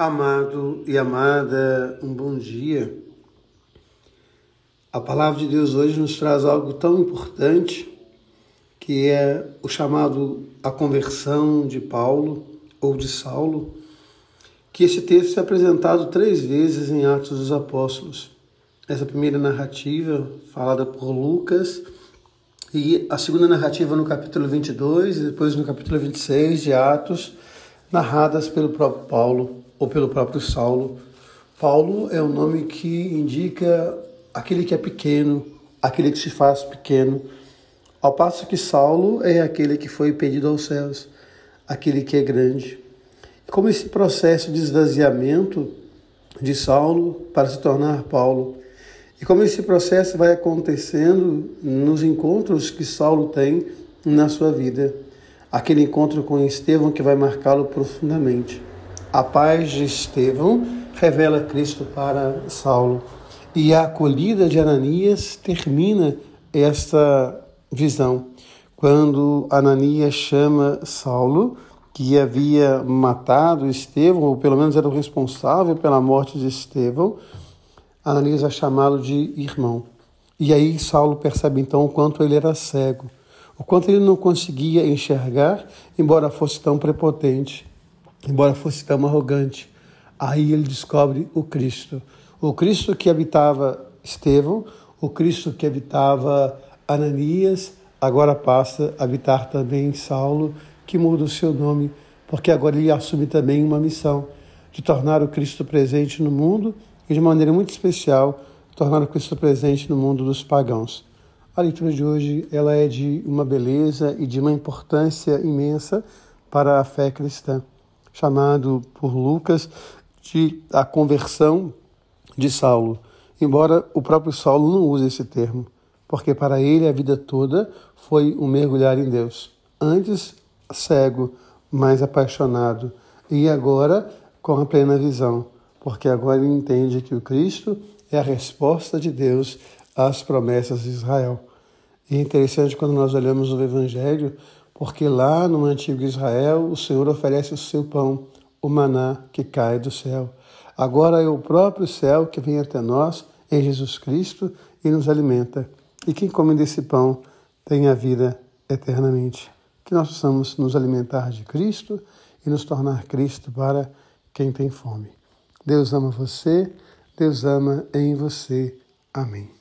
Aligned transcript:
Amado 0.00 0.84
e 0.86 0.96
amada, 0.96 1.98
um 2.00 2.14
bom 2.14 2.38
dia. 2.38 2.96
A 4.92 5.00
palavra 5.00 5.40
de 5.40 5.48
Deus 5.48 5.74
hoje 5.74 5.98
nos 5.98 6.16
traz 6.16 6.44
algo 6.44 6.72
tão 6.72 7.00
importante 7.00 7.92
que 8.78 9.08
é 9.08 9.44
o 9.60 9.68
chamado 9.68 10.44
a 10.62 10.70
conversão 10.70 11.66
de 11.66 11.80
Paulo 11.80 12.46
ou 12.80 12.96
de 12.96 13.08
Saulo, 13.08 13.74
que 14.72 14.84
esse 14.84 15.00
texto 15.00 15.36
é 15.38 15.40
apresentado 15.40 16.06
três 16.12 16.42
vezes 16.42 16.90
em 16.90 17.04
Atos 17.04 17.36
dos 17.36 17.50
Apóstolos. 17.50 18.30
Essa 18.86 19.04
primeira 19.04 19.36
narrativa, 19.36 20.30
falada 20.54 20.86
por 20.86 21.10
Lucas, 21.10 21.82
e 22.72 23.04
a 23.10 23.18
segunda 23.18 23.48
narrativa 23.48 23.96
no 23.96 24.04
capítulo 24.04 24.46
22 24.46 25.16
e 25.16 25.20
depois 25.24 25.56
no 25.56 25.64
capítulo 25.64 25.98
26 25.98 26.62
de 26.62 26.72
Atos, 26.72 27.32
narradas 27.90 28.48
pelo 28.48 28.68
próprio 28.68 29.04
Paulo 29.06 29.64
ou 29.78 29.88
pelo 29.88 30.08
próprio 30.08 30.40
Saulo. 30.40 30.98
Paulo 31.60 32.08
é 32.10 32.22
um 32.22 32.28
nome 32.28 32.64
que 32.64 33.08
indica 33.08 33.96
aquele 34.32 34.64
que 34.64 34.74
é 34.74 34.78
pequeno, 34.78 35.44
aquele 35.82 36.12
que 36.12 36.18
se 36.18 36.30
faz 36.30 36.62
pequeno, 36.62 37.22
ao 38.00 38.12
passo 38.12 38.46
que 38.46 38.56
Saulo 38.56 39.24
é 39.24 39.40
aquele 39.40 39.76
que 39.76 39.88
foi 39.88 40.12
pedido 40.12 40.48
aos 40.48 40.66
céus, 40.66 41.08
aquele 41.66 42.02
que 42.02 42.16
é 42.16 42.22
grande. 42.22 42.78
Como 43.50 43.68
esse 43.68 43.88
processo 43.88 44.52
de 44.52 44.60
esvaziamento 44.60 45.68
de 46.40 46.54
Saulo 46.54 47.14
para 47.34 47.48
se 47.48 47.58
tornar 47.58 48.04
Paulo, 48.04 48.56
e 49.20 49.24
como 49.24 49.42
esse 49.42 49.62
processo 49.62 50.16
vai 50.16 50.32
acontecendo 50.32 51.50
nos 51.60 52.04
encontros 52.04 52.70
que 52.70 52.84
Saulo 52.84 53.28
tem 53.28 53.66
na 54.04 54.28
sua 54.28 54.52
vida, 54.52 54.94
aquele 55.50 55.82
encontro 55.82 56.22
com 56.22 56.44
Estevão 56.44 56.92
que 56.92 57.02
vai 57.02 57.16
marcá-lo 57.16 57.64
profundamente. 57.64 58.67
A 59.10 59.24
paz 59.24 59.70
de 59.70 59.84
Estevão 59.84 60.66
revela 60.92 61.40
Cristo 61.40 61.82
para 61.94 62.42
Saulo. 62.48 63.02
E 63.54 63.72
a 63.72 63.84
acolhida 63.84 64.46
de 64.50 64.60
Ananias 64.60 65.34
termina 65.34 66.14
esta 66.52 67.40
visão. 67.72 68.26
Quando 68.76 69.46
Ananias 69.48 70.12
chama 70.12 70.80
Saulo, 70.84 71.56
que 71.94 72.18
havia 72.18 72.84
matado 72.84 73.66
Estevão, 73.66 74.24
ou 74.24 74.36
pelo 74.36 74.58
menos 74.58 74.76
era 74.76 74.86
o 74.86 74.94
responsável 74.94 75.74
pela 75.74 76.02
morte 76.02 76.38
de 76.38 76.46
Estevão, 76.46 77.16
Ananias 78.04 78.42
vai 78.42 78.50
chamá-lo 78.50 79.00
de 79.00 79.32
irmão. 79.38 79.84
E 80.38 80.52
aí 80.52 80.78
Saulo 80.78 81.16
percebe 81.16 81.62
então 81.62 81.82
o 81.82 81.88
quanto 81.88 82.22
ele 82.22 82.34
era 82.34 82.54
cego, 82.54 83.06
o 83.58 83.64
quanto 83.64 83.88
ele 83.88 84.04
não 84.04 84.16
conseguia 84.16 84.86
enxergar, 84.86 85.66
embora 85.98 86.28
fosse 86.28 86.60
tão 86.60 86.76
prepotente 86.76 87.66
embora 88.26 88.54
fosse 88.54 88.84
tão 88.84 89.04
arrogante. 89.06 89.70
Aí 90.18 90.52
ele 90.52 90.62
descobre 90.62 91.28
o 91.34 91.42
Cristo. 91.42 92.02
O 92.40 92.52
Cristo 92.52 92.96
que 92.96 93.10
habitava 93.10 93.86
Estevão, 94.02 94.64
o 95.00 95.08
Cristo 95.08 95.52
que 95.52 95.66
habitava 95.66 96.58
Ananias, 96.86 97.72
agora 98.00 98.34
passa 98.34 98.94
a 98.98 99.04
habitar 99.04 99.50
também 99.50 99.92
Saulo, 99.92 100.54
que 100.86 100.98
muda 100.98 101.24
o 101.24 101.28
seu 101.28 101.52
nome, 101.52 101.90
porque 102.26 102.50
agora 102.50 102.76
ele 102.76 102.90
assume 102.90 103.26
também 103.26 103.62
uma 103.62 103.78
missão 103.78 104.28
de 104.72 104.82
tornar 104.82 105.22
o 105.22 105.28
Cristo 105.28 105.64
presente 105.64 106.22
no 106.22 106.30
mundo 106.30 106.74
e 107.08 107.14
de 107.14 107.20
maneira 107.20 107.52
muito 107.52 107.70
especial 107.70 108.40
tornar 108.74 109.02
o 109.02 109.06
Cristo 109.06 109.34
presente 109.34 109.90
no 109.90 109.96
mundo 109.96 110.24
dos 110.24 110.42
pagãos. 110.44 111.04
A 111.56 111.62
leitura 111.62 111.92
de 111.92 112.04
hoje 112.04 112.46
ela 112.52 112.74
é 112.74 112.86
de 112.86 113.22
uma 113.26 113.44
beleza 113.44 114.14
e 114.18 114.26
de 114.26 114.38
uma 114.38 114.52
importância 114.52 115.40
imensa 115.40 116.04
para 116.48 116.78
a 116.78 116.84
fé 116.84 117.10
cristã 117.10 117.62
chamado 118.18 118.82
por 118.94 119.14
Lucas 119.14 119.68
de 120.20 120.60
a 120.72 120.84
conversão 120.84 121.72
de 122.36 122.50
Saulo, 122.50 122.98
embora 123.40 123.84
o 123.94 124.02
próprio 124.02 124.32
Saulo 124.32 124.72
não 124.72 124.82
use 124.88 125.06
esse 125.06 125.24
termo, 125.24 125.66
porque 126.08 126.34
para 126.34 126.60
ele 126.60 126.88
a 126.88 126.92
vida 126.92 127.16
toda 127.16 127.70
foi 127.94 128.34
um 128.36 128.48
mergulhar 128.48 128.98
em 128.98 129.08
Deus. 129.08 129.52
Antes 129.80 130.34
cego, 130.72 131.34
mais 131.70 132.02
apaixonado, 132.02 132.90
e 133.30 133.48
agora 133.48 134.10
com 134.42 134.60
a 134.60 134.66
plena 134.66 134.98
visão, 134.98 135.46
porque 135.78 136.08
agora 136.08 136.40
ele 136.40 136.52
entende 136.52 137.00
que 137.00 137.14
o 137.14 137.20
Cristo 137.20 137.78
é 138.10 138.18
a 138.18 138.22
resposta 138.22 138.98
de 138.98 139.12
Deus 139.12 139.58
às 139.94 140.24
promessas 140.24 140.82
de 140.82 140.88
Israel. 140.88 141.38
E 142.10 142.16
é 142.16 142.20
interessante 142.20 142.76
quando 142.76 142.94
nós 142.94 143.14
olhamos 143.14 143.52
o 143.52 143.62
Evangelho, 143.62 144.36
porque 144.78 145.08
lá 145.08 145.48
no 145.48 145.64
antigo 145.64 146.04
Israel 146.04 146.70
o 146.70 146.76
Senhor 146.76 147.08
oferece 147.08 147.52
o 147.52 147.56
seu 147.56 147.82
pão, 147.82 148.28
o 148.62 148.68
maná 148.68 149.24
que 149.32 149.42
cai 149.42 149.76
do 149.76 149.90
céu. 149.90 150.32
Agora 150.76 151.20
é 151.20 151.26
o 151.26 151.36
próprio 151.36 151.84
céu 151.84 152.28
que 152.28 152.40
vem 152.40 152.60
até 152.60 152.80
nós 152.80 153.24
em 153.50 153.60
Jesus 153.60 153.98
Cristo 153.98 154.52
e 154.84 154.88
nos 154.88 155.08
alimenta. 155.08 155.68
E 156.06 156.14
quem 156.14 156.28
come 156.28 156.54
desse 156.54 156.82
pão 156.82 157.22
tem 157.64 157.88
a 157.88 157.94
vida 157.94 158.40
eternamente. 158.68 159.50
Que 159.84 159.94
nós 159.94 160.06
possamos 160.06 160.56
nos 160.56 160.76
alimentar 160.76 161.30
de 161.30 161.42
Cristo 161.42 162.00
e 162.46 162.48
nos 162.48 162.64
tornar 162.64 163.02
Cristo 163.02 163.50
para 163.50 163.90
quem 164.32 164.52
tem 164.52 164.70
fome. 164.70 165.10
Deus 165.66 165.92
ama 165.92 166.10
você, 166.10 166.72
Deus 167.18 167.44
ama 167.44 167.84
em 167.92 168.14
você. 168.14 168.78
Amém. 169.12 169.57